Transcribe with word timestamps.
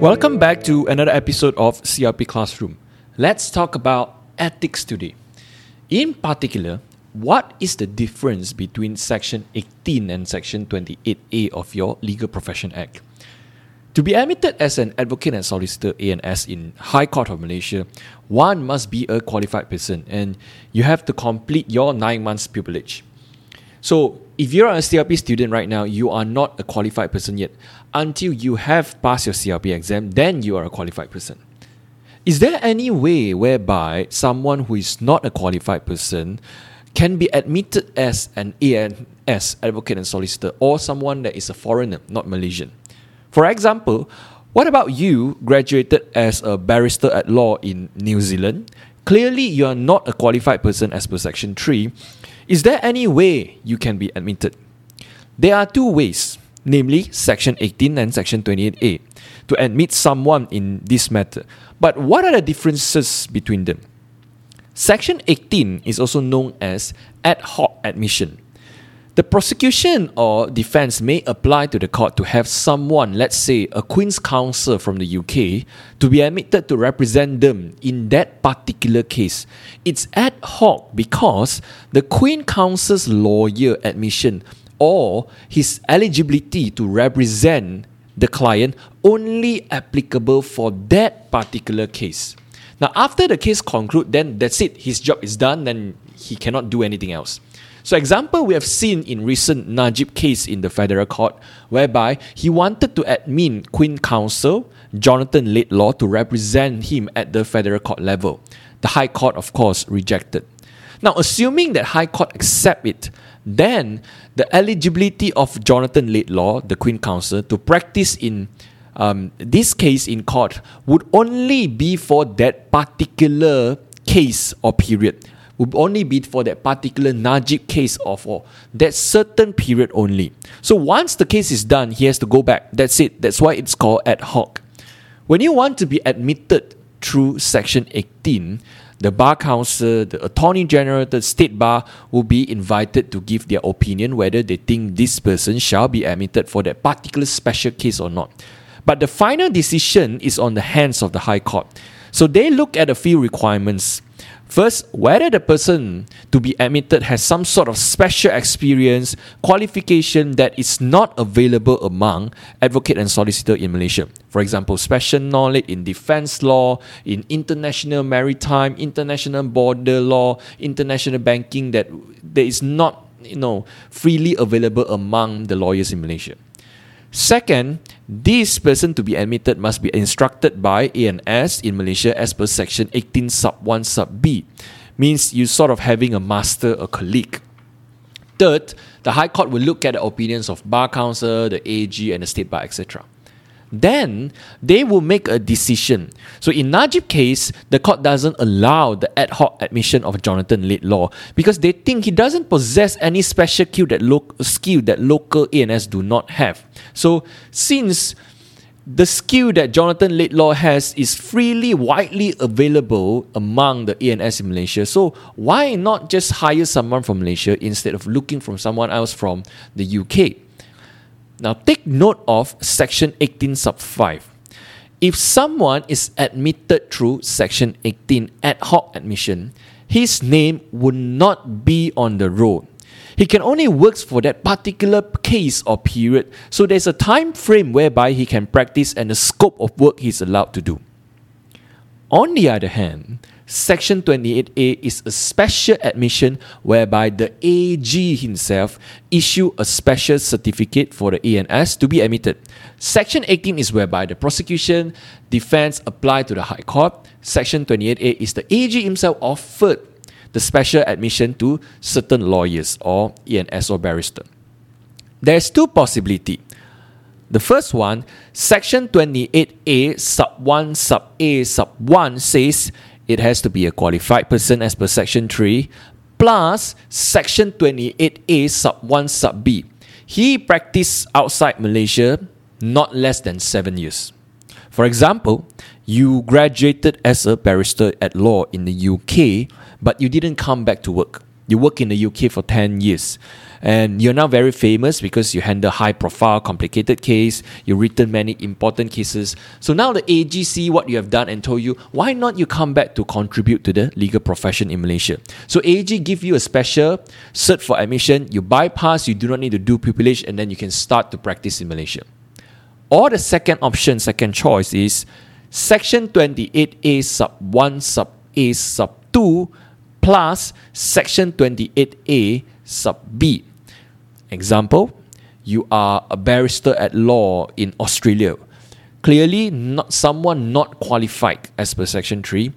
Welcome 0.00 0.38
back 0.38 0.62
to 0.64 0.86
another 0.86 1.10
episode 1.10 1.54
of 1.58 1.82
CLP 1.82 2.26
Classroom. 2.26 2.78
Let's 3.18 3.50
talk 3.50 3.74
about 3.74 4.16
ethics 4.38 4.82
today. 4.82 5.14
In 5.90 6.14
particular, 6.14 6.80
what 7.12 7.52
is 7.60 7.76
the 7.76 7.86
difference 7.86 8.54
between 8.54 8.96
Section 8.96 9.44
18 9.54 10.08
and 10.08 10.26
Section 10.26 10.64
28A 10.64 11.50
of 11.50 11.74
your 11.74 11.98
Legal 12.00 12.28
Profession 12.28 12.72
Act? 12.72 13.02
To 13.92 14.02
be 14.02 14.14
admitted 14.14 14.56
as 14.58 14.78
an 14.78 14.94
advocate 14.96 15.34
and 15.34 15.44
solicitor 15.44 15.92
A&S 16.00 16.46
in 16.46 16.72
High 16.78 17.04
Court 17.04 17.28
of 17.28 17.38
Malaysia, 17.38 17.86
one 18.28 18.64
must 18.64 18.90
be 18.90 19.04
a 19.10 19.20
qualified 19.20 19.68
person 19.68 20.06
and 20.08 20.38
you 20.72 20.84
have 20.84 21.04
to 21.04 21.12
complete 21.12 21.68
your 21.68 21.92
nine 21.92 22.22
months 22.22 22.46
pupillage. 22.46 23.02
So, 23.80 24.20
if 24.36 24.52
you're 24.52 24.68
a 24.68 24.78
CLP 24.78 25.18
student 25.18 25.52
right 25.52 25.68
now, 25.68 25.84
you 25.84 26.10
are 26.10 26.24
not 26.24 26.58
a 26.60 26.62
qualified 26.62 27.12
person 27.12 27.38
yet. 27.38 27.52
Until 27.92 28.32
you 28.32 28.56
have 28.56 29.00
passed 29.02 29.26
your 29.26 29.34
CLP 29.34 29.74
exam, 29.74 30.12
then 30.12 30.42
you 30.42 30.56
are 30.56 30.64
a 30.64 30.70
qualified 30.70 31.10
person. 31.10 31.38
Is 32.26 32.38
there 32.38 32.58
any 32.62 32.90
way 32.90 33.32
whereby 33.32 34.06
someone 34.10 34.64
who 34.64 34.74
is 34.74 35.00
not 35.00 35.24
a 35.24 35.30
qualified 35.30 35.86
person 35.86 36.40
can 36.94 37.16
be 37.16 37.28
admitted 37.32 37.90
as 37.96 38.28
an 38.36 38.52
A&S, 38.60 39.56
advocate 39.62 39.96
and 39.96 40.06
solicitor, 40.06 40.52
or 40.60 40.78
someone 40.78 41.22
that 41.22 41.34
is 41.34 41.48
a 41.48 41.54
foreigner, 41.54 42.00
not 42.08 42.28
Malaysian? 42.28 42.72
For 43.30 43.46
example, 43.46 44.10
what 44.52 44.66
about 44.66 44.92
you 44.92 45.38
graduated 45.44 46.06
as 46.14 46.42
a 46.42 46.58
barrister 46.58 47.10
at 47.12 47.30
law 47.30 47.56
in 47.62 47.88
New 47.94 48.20
Zealand? 48.20 48.70
Clearly, 49.06 49.42
you 49.42 49.64
are 49.66 49.74
not 49.74 50.06
a 50.06 50.12
qualified 50.12 50.62
person 50.62 50.92
as 50.92 51.06
per 51.06 51.18
Section 51.18 51.54
3 51.54 51.90
is 52.50 52.64
there 52.64 52.80
any 52.82 53.06
way 53.06 53.62
you 53.62 53.78
can 53.78 53.96
be 53.96 54.10
admitted? 54.16 54.56
There 55.38 55.54
are 55.54 55.64
two 55.64 55.86
ways, 55.88 56.36
namely 56.64 57.04
Section 57.14 57.56
18 57.60 57.96
and 57.96 58.12
Section 58.12 58.42
28A, 58.42 59.00
to 59.46 59.54
admit 59.62 59.92
someone 59.92 60.48
in 60.50 60.82
this 60.82 61.12
matter. 61.12 61.46
But 61.78 61.96
what 61.96 62.24
are 62.24 62.32
the 62.32 62.42
differences 62.42 63.28
between 63.28 63.66
them? 63.66 63.80
Section 64.74 65.22
18 65.28 65.82
is 65.84 66.00
also 66.00 66.18
known 66.18 66.54
as 66.60 66.92
ad 67.22 67.40
hoc 67.40 67.78
admission. 67.84 68.42
The 69.20 69.24
prosecution 69.24 70.10
or 70.16 70.48
defense 70.48 71.02
may 71.02 71.22
apply 71.26 71.66
to 71.66 71.78
the 71.78 71.88
court 71.88 72.16
to 72.16 72.24
have 72.24 72.48
someone, 72.48 73.12
let's 73.12 73.36
say 73.36 73.68
a 73.72 73.82
Queen's 73.82 74.18
Counsel 74.18 74.78
from 74.78 74.96
the 74.96 75.04
UK, 75.04 75.68
to 76.00 76.08
be 76.08 76.22
admitted 76.22 76.68
to 76.68 76.76
represent 76.78 77.42
them 77.42 77.76
in 77.82 78.08
that 78.08 78.42
particular 78.42 79.02
case. 79.02 79.44
It's 79.84 80.08
ad 80.14 80.32
hoc 80.42 80.96
because 80.96 81.60
the 81.92 82.00
Queen 82.00 82.44
Counsel's 82.44 83.08
lawyer 83.08 83.76
admission 83.84 84.42
or 84.78 85.28
his 85.50 85.82
eligibility 85.86 86.70
to 86.70 86.88
represent 86.88 87.84
the 88.16 88.26
client 88.26 88.74
only 89.04 89.70
applicable 89.70 90.40
for 90.40 90.70
that 90.88 91.30
particular 91.30 91.86
case. 91.86 92.36
Now, 92.80 92.90
after 92.96 93.28
the 93.28 93.36
case 93.36 93.60
conclude, 93.60 94.12
then 94.12 94.38
that's 94.38 94.62
it. 94.62 94.78
His 94.78 94.98
job 94.98 95.18
is 95.20 95.36
done. 95.36 95.64
Then 95.64 95.98
he 96.16 96.36
cannot 96.36 96.70
do 96.70 96.82
anything 96.82 97.12
else. 97.12 97.38
So, 97.82 97.96
example 97.96 98.44
we 98.44 98.54
have 98.54 98.64
seen 98.64 99.02
in 99.04 99.24
recent 99.24 99.68
Najib 99.68 100.14
case 100.14 100.46
in 100.46 100.60
the 100.60 100.70
federal 100.70 101.06
court, 101.06 101.36
whereby 101.70 102.18
he 102.34 102.50
wanted 102.50 102.94
to 102.96 103.02
admit 103.10 103.72
Queen 103.72 103.98
Counsel 103.98 104.70
Jonathan 104.98 105.54
Laidlaw 105.54 105.92
to 105.92 106.06
represent 106.06 106.84
him 106.86 107.08
at 107.16 107.32
the 107.32 107.44
federal 107.44 107.80
court 107.80 108.00
level. 108.00 108.40
The 108.82 108.88
High 108.88 109.08
Court, 109.08 109.36
of 109.36 109.52
course, 109.52 109.88
rejected. 109.88 110.44
Now, 111.02 111.14
assuming 111.16 111.72
that 111.74 111.86
High 111.86 112.06
Court 112.06 112.32
accept 112.34 112.86
it, 112.86 113.10
then 113.46 114.02
the 114.36 114.54
eligibility 114.54 115.32
of 115.32 115.62
Jonathan 115.64 116.12
Laidlaw, 116.12 116.60
the 116.60 116.76
Queen 116.76 116.98
Counsel, 116.98 117.42
to 117.44 117.56
practice 117.56 118.16
in 118.16 118.48
um, 118.96 119.32
this 119.38 119.72
case 119.72 120.06
in 120.08 120.24
court 120.24 120.60
would 120.84 121.06
only 121.12 121.66
be 121.66 121.96
for 121.96 122.24
that 122.24 122.70
particular 122.70 123.78
case 124.04 124.52
or 124.62 124.72
period 124.72 125.24
would 125.60 125.74
only 125.74 126.04
be 126.04 126.20
for 126.20 126.42
that 126.42 126.64
particular 126.64 127.12
Najib 127.12 127.68
case 127.68 127.98
or 127.98 128.16
for 128.16 128.42
oh, 128.42 128.48
that 128.72 128.94
certain 128.94 129.52
period 129.52 129.90
only. 129.92 130.32
So 130.62 130.74
once 130.74 131.16
the 131.16 131.26
case 131.26 131.50
is 131.50 131.64
done, 131.64 131.90
he 131.90 132.06
has 132.06 132.18
to 132.20 132.26
go 132.26 132.42
back. 132.42 132.72
That's 132.72 132.98
it. 132.98 133.20
That's 133.20 133.42
why 133.42 133.54
it's 133.54 133.74
called 133.74 134.00
ad 134.06 134.22
hoc. 134.22 134.62
When 135.26 135.42
you 135.42 135.52
want 135.52 135.76
to 135.78 135.86
be 135.86 136.00
admitted 136.06 136.76
through 137.02 137.40
Section 137.40 137.86
18, 137.90 138.62
the 139.00 139.12
Bar 139.12 139.36
Council, 139.36 140.06
the 140.06 140.24
Attorney 140.24 140.64
General, 140.64 141.04
the 141.04 141.20
State 141.20 141.58
Bar 141.58 141.84
will 142.10 142.22
be 142.22 142.50
invited 142.50 143.12
to 143.12 143.20
give 143.20 143.48
their 143.48 143.60
opinion 143.62 144.16
whether 144.16 144.42
they 144.42 144.56
think 144.56 144.96
this 144.96 145.20
person 145.20 145.58
shall 145.58 145.88
be 145.88 146.04
admitted 146.04 146.48
for 146.48 146.62
that 146.62 146.82
particular 146.82 147.26
special 147.26 147.72
case 147.72 148.00
or 148.00 148.08
not. 148.08 148.32
But 148.84 149.00
the 149.00 149.06
final 149.06 149.50
decision 149.50 150.20
is 150.20 150.38
on 150.38 150.54
the 150.54 150.60
hands 150.60 151.02
of 151.02 151.12
the 151.12 151.20
High 151.20 151.40
Court. 151.40 151.66
So 152.12 152.26
they 152.26 152.50
look 152.50 152.76
at 152.76 152.90
a 152.90 152.94
few 152.94 153.20
requirements 153.20 154.02
First, 154.50 154.90
whether 154.90 155.30
the 155.30 155.38
person 155.38 156.10
to 156.34 156.42
be 156.42 156.58
admitted 156.58 157.06
has 157.06 157.22
some 157.22 157.46
sort 157.46 157.70
of 157.70 157.78
special 157.78 158.34
experience, 158.34 159.14
qualification 159.46 160.34
that 160.42 160.58
is 160.58 160.80
not 160.82 161.14
available 161.14 161.78
among 161.86 162.34
advocate 162.60 162.98
and 162.98 163.06
solicitor 163.06 163.54
in 163.54 163.70
Malaysia. 163.70 164.10
For 164.28 164.42
example, 164.42 164.76
special 164.76 165.22
knowledge 165.22 165.70
in 165.70 165.86
defense 165.86 166.42
law, 166.42 166.82
in 167.06 167.22
international 167.30 168.02
maritime, 168.02 168.74
international 168.74 169.46
border 169.46 170.00
law, 170.00 170.42
international 170.58 171.20
banking 171.22 171.70
that 171.70 171.86
there 172.18 172.44
is 172.44 172.60
not, 172.60 173.06
you 173.22 173.36
know, 173.38 173.64
freely 173.88 174.34
available 174.34 174.82
among 174.90 175.46
the 175.46 175.54
lawyers 175.54 175.94
in 175.94 176.00
Malaysia. 176.02 176.34
Second, 177.10 177.80
this 178.08 178.58
person 178.58 178.94
to 178.94 179.02
be 179.02 179.16
admitted 179.16 179.58
must 179.58 179.82
be 179.82 179.90
instructed 179.92 180.62
by 180.62 180.90
A&S 180.94 181.60
in 181.60 181.76
Malaysia 181.76 182.16
as 182.16 182.32
per 182.32 182.46
section 182.46 182.88
18 182.92 183.28
sub 183.28 183.58
1 183.62 183.84
sub 183.84 184.22
B. 184.22 184.46
Means 184.96 185.34
you 185.34 185.46
sort 185.46 185.70
of 185.70 185.80
having 185.80 186.14
a 186.14 186.20
master, 186.20 186.74
a 186.78 186.86
colleague. 186.86 187.40
Third, 188.38 188.74
the 189.02 189.12
High 189.12 189.28
Court 189.28 189.50
will 189.50 189.62
look 189.62 189.84
at 189.84 189.94
the 189.94 190.02
opinions 190.02 190.48
of 190.48 190.62
Bar 190.68 190.88
Council, 190.88 191.48
the 191.48 191.60
AG, 191.68 192.12
and 192.12 192.22
the 192.22 192.26
State 192.26 192.48
Bar, 192.48 192.62
etc 192.62 193.04
then 193.72 194.32
they 194.62 194.84
will 194.84 195.00
make 195.00 195.28
a 195.28 195.38
decision. 195.38 196.10
So 196.40 196.50
in 196.50 196.70
Najib 196.70 197.08
case, 197.08 197.52
the 197.70 197.78
court 197.78 198.02
doesn't 198.02 198.36
allow 198.38 198.94
the 198.94 199.10
ad 199.18 199.30
hoc 199.30 199.62
admission 199.62 200.04
of 200.04 200.22
Jonathan 200.22 200.66
Laidlaw 200.66 201.10
because 201.34 201.58
they 201.58 201.72
think 201.72 202.04
he 202.04 202.10
doesn't 202.10 202.48
possess 202.48 202.96
any 203.00 203.22
special 203.22 203.66
skill 203.66 203.86
that, 203.86 204.02
lo- 204.02 204.26
skill 204.40 204.82
that 204.82 205.00
local 205.00 205.46
A&S 205.52 205.86
do 205.86 206.02
not 206.02 206.30
have. 206.30 206.64
So 206.94 207.24
since 207.50 208.14
the 208.86 209.06
skill 209.06 209.52
that 209.52 209.72
Jonathan 209.72 210.16
Laidlaw 210.16 210.52
has 210.52 210.94
is 210.94 211.14
freely, 211.14 211.74
widely 211.74 212.34
available 212.40 213.26
among 213.34 213.86
the 213.86 213.96
A&S 214.04 214.40
in 214.40 214.48
Malaysia. 214.48 214.86
So 214.86 215.10
why 215.36 215.74
not 215.74 216.10
just 216.10 216.32
hire 216.32 216.64
someone 216.64 217.02
from 217.02 217.20
Malaysia 217.20 217.62
instead 217.64 217.94
of 217.94 218.06
looking 218.06 218.40
from 218.40 218.58
someone 218.58 218.90
else 218.90 219.12
from 219.12 219.44
the 219.76 219.86
UK? 219.86 220.49
Now, 221.40 221.54
take 221.54 221.86
note 221.86 222.22
of 222.28 222.54
section 222.60 223.14
18 223.20 223.56
sub 223.56 223.78
5. 223.78 224.28
If 225.00 225.16
someone 225.16 225.84
is 225.88 226.10
admitted 226.18 226.90
through 226.90 227.22
section 227.22 227.76
18 227.84 228.30
ad 228.42 228.58
hoc 228.60 228.94
admission, 228.94 229.52
his 229.88 230.22
name 230.22 230.60
would 230.72 230.94
not 230.94 231.64
be 231.64 231.92
on 231.96 232.18
the 232.18 232.28
roll. 232.28 232.68
He 233.16 233.26
can 233.26 233.42
only 233.42 233.68
work 233.68 233.96
for 233.96 234.20
that 234.22 234.44
particular 234.44 235.02
case 235.02 235.62
or 235.64 235.78
period, 235.78 236.32
so 236.50 236.66
there's 236.66 236.86
a 236.86 236.92
time 236.92 237.32
frame 237.32 237.72
whereby 237.72 238.12
he 238.12 238.24
can 238.24 238.46
practice 238.46 238.92
and 238.94 239.10
the 239.10 239.14
scope 239.14 239.58
of 239.60 239.78
work 239.80 240.00
he's 240.00 240.20
allowed 240.20 240.52
to 240.54 240.62
do. 240.62 240.80
On 242.10 242.34
the 242.34 242.48
other 242.48 242.68
hand, 242.68 243.26
Section 243.50 244.00
28A 244.02 244.78
is 244.78 245.02
a 245.04 245.10
special 245.10 245.76
admission 245.82 246.38
whereby 246.62 247.10
the 247.10 247.34
AG 247.42 248.14
himself 248.14 248.78
issue 249.10 249.50
a 249.58 249.64
special 249.64 250.20
certificate 250.20 250.94
for 250.94 251.10
the 251.10 251.18
A&S 251.26 251.74
to 251.74 251.88
be 251.88 252.00
admitted. 252.00 252.38
Section 252.78 253.24
18 253.26 253.58
is 253.58 253.72
whereby 253.72 254.06
the 254.06 254.14
prosecution, 254.14 254.94
defense 255.30 255.82
apply 255.84 256.22
to 256.30 256.34
the 256.34 256.42
High 256.42 256.62
Court. 256.62 256.94
Section 257.22 257.66
28A 257.66 258.22
is 258.22 258.34
the 258.34 258.46
AG 258.54 258.80
himself 258.80 259.18
offered 259.20 259.82
the 260.30 260.38
special 260.38 260.84
admission 260.86 261.34
to 261.34 261.58
certain 261.80 262.30
lawyers 262.30 262.78
or 262.80 263.12
A&S 263.26 263.68
or 263.68 263.80
barrister. 263.80 264.22
There's 265.20 265.50
two 265.50 265.66
possibility. 265.66 266.38
The 267.30 267.40
first 267.40 267.74
one, 267.74 268.04
Section 268.32 268.88
28A 268.88 269.98
sub 269.98 270.38
1 270.38 270.74
sub 270.74 271.10
A 271.18 271.44
sub 271.44 271.74
1 271.78 272.18
says 272.18 272.72
it 273.10 273.18
has 273.18 273.42
to 273.42 273.50
be 273.50 273.66
a 273.66 273.72
qualified 273.72 274.30
person 274.30 274.62
as 274.62 274.78
per 274.78 274.86
section 274.86 275.26
3 275.26 275.68
plus 276.18 276.76
section 276.88 277.50
28A 277.52 278.48
sub 278.48 278.78
1 278.82 279.08
sub 279.08 279.42
B. 279.42 279.64
He 280.06 280.38
practiced 280.38 281.08
outside 281.14 281.58
Malaysia 281.58 282.22
not 282.62 282.94
less 282.94 283.20
than 283.20 283.40
7 283.40 283.76
years. 283.76 284.12
For 284.70 284.84
example, 284.84 285.48
you 285.86 286.22
graduated 286.22 287.00
as 287.04 287.26
a 287.26 287.36
barrister 287.36 287.92
at 288.00 288.14
law 288.14 288.44
in 288.52 288.64
the 288.64 288.74
UK 288.74 289.50
but 289.82 290.00
you 290.00 290.08
didn't 290.08 290.36
come 290.36 290.64
back 290.64 290.82
to 290.84 290.92
work. 290.92 291.24
You 291.50 291.58
work 291.58 291.80
in 291.80 291.88
the 291.88 292.06
UK 292.06 292.30
for 292.30 292.42
10 292.42 292.80
years. 292.80 293.18
And 293.60 294.00
you're 294.00 294.14
now 294.14 294.28
very 294.28 294.52
famous 294.52 295.00
because 295.00 295.34
you 295.34 295.42
handle 295.42 295.70
high 295.70 295.92
profile, 295.92 296.40
complicated 296.40 297.02
case. 297.02 297.42
You've 297.66 297.80
written 297.80 298.10
many 298.10 298.36
important 298.38 298.92
cases. 298.92 299.36
So 299.58 299.74
now 299.74 299.92
the 299.92 300.04
AG 300.10 300.44
see 300.44 300.70
what 300.70 300.88
you 300.88 300.96
have 300.96 301.10
done 301.10 301.28
and 301.28 301.44
told 301.44 301.60
you, 301.60 301.74
why 301.90 302.14
not 302.14 302.38
you 302.38 302.46
come 302.46 302.72
back 302.72 302.94
to 302.94 303.04
contribute 303.04 303.64
to 303.64 303.72
the 303.72 303.92
legal 303.96 304.20
profession 304.20 304.70
in 304.70 304.80
Malaysia? 304.80 305.18
So 305.48 305.60
AG 305.64 305.98
give 305.98 306.22
you 306.22 306.36
a 306.36 306.40
special 306.40 306.98
cert 307.34 307.60
for 307.60 307.78
admission. 307.78 308.28
You 308.30 308.40
bypass, 308.40 309.08
you 309.08 309.14
do 309.14 309.28
not 309.28 309.40
need 309.40 309.52
to 309.52 309.58
do 309.58 309.76
pupillage, 309.76 310.24
and 310.26 310.38
then 310.38 310.48
you 310.48 310.56
can 310.56 310.70
start 310.70 311.10
to 311.10 311.18
practice 311.18 311.60
in 311.60 311.68
Malaysia. 311.68 312.02
Or 312.88 313.10
the 313.10 313.18
second 313.18 313.58
option, 313.60 313.98
second 313.98 314.32
choice 314.32 314.72
is 314.72 315.04
Section 315.50 316.08
28A 316.08 317.04
sub 317.04 317.34
1 317.40 317.80
sub 317.80 318.08
A 318.36 318.52
sub 318.52 318.94
2 319.12 319.50
plus 320.00 320.52
Section 320.72 321.32
28A 321.32 322.44
sub 322.64 322.98
B. 323.18 323.44
Example, 324.30 324.92
you 325.44 325.66
are 325.70 326.06
a 326.10 326.16
barrister 326.16 326.74
at 326.76 326.94
law 326.94 327.48
in 327.56 327.74
Australia. 327.80 328.36
Clearly, 329.02 329.50
not 329.50 329.92
someone 329.92 330.52
not 330.52 330.78
qualified 330.80 331.48
as 331.56 331.74
per 331.74 331.86
Section 331.86 332.22
3 332.22 332.52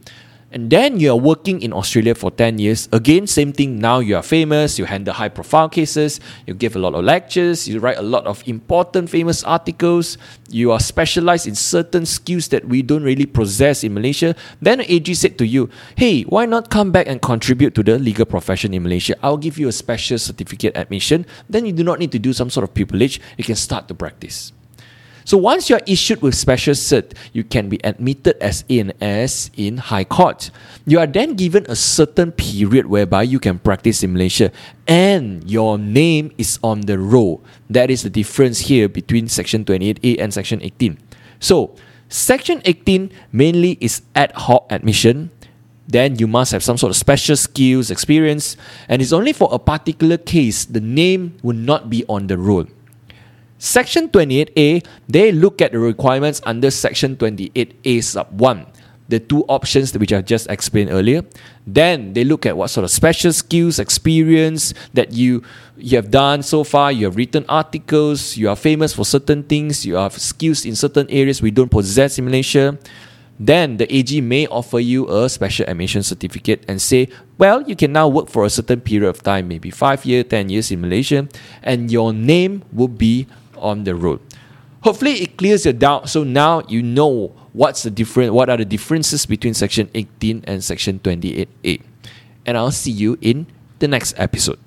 and 0.53 0.69
then 0.69 0.99
you 0.99 1.09
are 1.11 1.17
working 1.17 1.61
in 1.61 1.73
Australia 1.73 2.13
for 2.13 2.29
10 2.29 2.59
years. 2.59 2.87
Again, 2.93 3.25
same 3.25 3.51
thing. 3.51 3.79
Now 3.79 3.99
you 3.99 4.15
are 4.15 4.21
famous, 4.21 4.77
you 4.77 4.85
handle 4.85 5.13
high 5.13 5.29
profile 5.29 5.67
cases, 5.67 6.19
you 6.45 6.53
give 6.53 6.75
a 6.75 6.79
lot 6.79 6.93
of 6.93 7.03
lectures, 7.03 7.67
you 7.67 7.79
write 7.79 7.97
a 7.97 8.05
lot 8.05 8.25
of 8.25 8.43
important, 8.47 9.09
famous 9.09 9.43
articles, 9.43 10.17
you 10.49 10.71
are 10.71 10.79
specialized 10.79 11.47
in 11.47 11.55
certain 11.55 12.05
skills 12.05 12.49
that 12.49 12.65
we 12.69 12.81
don't 12.81 13.03
really 13.03 13.25
possess 13.25 13.83
in 13.83 13.93
Malaysia. 13.93 14.35
Then 14.61 14.81
AG 14.81 15.11
said 15.15 15.37
to 15.39 15.45
you, 15.45 15.69
hey, 15.97 16.21
why 16.23 16.45
not 16.45 16.69
come 16.69 16.91
back 16.91 17.07
and 17.07 17.21
contribute 17.21 17.73
to 17.75 17.83
the 17.83 17.97
legal 17.97 18.25
profession 18.25 18.73
in 18.73 18.83
Malaysia? 18.83 19.15
I'll 19.23 19.41
give 19.41 19.57
you 19.57 19.67
a 19.67 19.73
special 19.73 20.19
certificate 20.19 20.77
admission. 20.77 21.25
Then 21.49 21.65
you 21.65 21.73
do 21.73 21.83
not 21.83 21.97
need 21.97 22.11
to 22.11 22.19
do 22.19 22.31
some 22.31 22.49
sort 22.49 22.63
of 22.63 22.73
pupillage, 22.73 23.19
you 23.37 23.43
can 23.43 23.55
start 23.55 23.87
to 23.87 23.95
practice. 23.95 24.53
So 25.25 25.37
once 25.37 25.69
you 25.69 25.75
are 25.77 25.81
issued 25.87 26.21
with 26.21 26.35
special 26.35 26.73
cert, 26.73 27.13
you 27.31 27.43
can 27.43 27.69
be 27.69 27.79
admitted 27.83 28.35
as 28.43 28.65
A&S 28.69 29.51
in 29.55 29.77
High 29.77 30.03
Court. 30.03 30.51
You 30.85 30.99
are 30.99 31.07
then 31.07 31.35
given 31.35 31.65
a 31.69 31.75
certain 31.75 32.31
period 32.31 32.87
whereby 32.87 33.23
you 33.23 33.39
can 33.39 33.59
practice 33.59 34.03
in 34.03 34.13
Malaysia 34.13 34.51
and 34.87 35.49
your 35.49 35.77
name 35.77 36.31
is 36.37 36.59
on 36.63 36.81
the 36.81 36.99
roll. 36.99 37.43
That 37.69 37.89
is 37.89 38.03
the 38.03 38.09
difference 38.09 38.67
here 38.67 38.89
between 38.89 39.27
Section 39.27 39.63
28A 39.63 40.19
and 40.19 40.33
Section 40.33 40.61
18. 40.61 40.97
So 41.39 41.75
Section 42.09 42.61
18 42.65 43.11
mainly 43.31 43.77
is 43.79 44.03
ad 44.13 44.33
hoc 44.33 44.67
admission. 44.69 45.31
Then 45.87 46.19
you 46.19 46.27
must 46.27 46.51
have 46.51 46.63
some 46.63 46.77
sort 46.77 46.91
of 46.91 46.95
special 46.95 47.35
skills, 47.35 47.91
experience, 47.91 48.55
and 48.87 49.01
it's 49.01 49.11
only 49.11 49.33
for 49.33 49.49
a 49.51 49.59
particular 49.59 50.17
case 50.17 50.63
the 50.63 50.79
name 50.79 51.37
will 51.43 51.57
not 51.57 51.89
be 51.89 52.05
on 52.07 52.27
the 52.27 52.37
roll. 52.37 52.67
Section 53.63 54.09
28A, 54.09 54.85
they 55.07 55.31
look 55.31 55.61
at 55.61 55.71
the 55.71 55.79
requirements 55.79 56.41
under 56.43 56.69
Section 56.69 57.15
28A 57.15 58.03
sub 58.03 58.27
1, 58.37 58.65
the 59.07 59.21
two 59.21 59.45
options 59.47 59.97
which 59.97 60.11
I 60.11 60.19
just 60.19 60.51
explained 60.51 60.89
earlier. 60.91 61.23
Then 61.65 62.11
they 62.11 62.25
look 62.25 62.45
at 62.45 62.57
what 62.57 62.71
sort 62.71 62.83
of 62.83 62.91
special 62.91 63.31
skills, 63.31 63.79
experience 63.79 64.73
that 64.91 65.13
you, 65.13 65.43
you 65.77 65.95
have 65.95 66.11
done 66.11 66.43
so 66.43 66.65
far. 66.65 66.91
You 66.91 67.05
have 67.05 67.15
written 67.15 67.45
articles, 67.47 68.35
you 68.35 68.49
are 68.49 68.57
famous 68.57 68.91
for 68.91 69.05
certain 69.05 69.43
things, 69.43 69.85
you 69.85 69.95
have 69.95 70.11
skills 70.19 70.65
in 70.65 70.75
certain 70.75 71.09
areas 71.09 71.41
we 71.41 71.49
don't 71.49 71.71
possess 71.71 72.19
in 72.19 72.25
Malaysia. 72.25 72.77
Then 73.39 73.77
the 73.77 73.87
AG 73.87 74.19
may 74.19 74.45
offer 74.47 74.79
you 74.79 75.07
a 75.07 75.29
special 75.29 75.65
admission 75.69 76.03
certificate 76.03 76.65
and 76.67 76.81
say, 76.81 77.07
well, 77.37 77.61
you 77.61 77.77
can 77.77 77.93
now 77.93 78.09
work 78.09 78.27
for 78.27 78.43
a 78.43 78.49
certain 78.49 78.81
period 78.81 79.07
of 79.07 79.23
time, 79.23 79.47
maybe 79.47 79.71
five 79.71 80.03
years, 80.03 80.25
10 80.27 80.49
years 80.49 80.69
in 80.69 80.81
Malaysia, 80.81 81.29
and 81.63 81.89
your 81.89 82.11
name 82.11 82.61
will 82.73 82.89
be 82.89 83.25
on 83.63 83.85
the 83.85 83.95
road. 83.95 84.19
Hopefully, 84.83 85.23
it 85.23 85.37
clears 85.37 85.65
your 85.65 85.73
doubt. 85.73 86.09
So 86.09 86.23
now 86.23 86.61
you 86.67 86.83
know 86.83 87.33
what's 87.53 87.83
the 87.83 87.89
different, 87.89 88.33
what 88.33 88.49
are 88.49 88.57
the 88.57 88.65
differences 88.65 89.25
between 89.25 89.53
Section 89.53 89.89
18 89.95 90.43
and 90.45 90.63
Section 90.63 90.99
28A. 90.99 91.81
And 92.45 92.57
I'll 92.57 92.71
see 92.71 92.91
you 92.91 93.17
in 93.21 93.47
the 93.79 93.87
next 93.87 94.13
episode. 94.17 94.62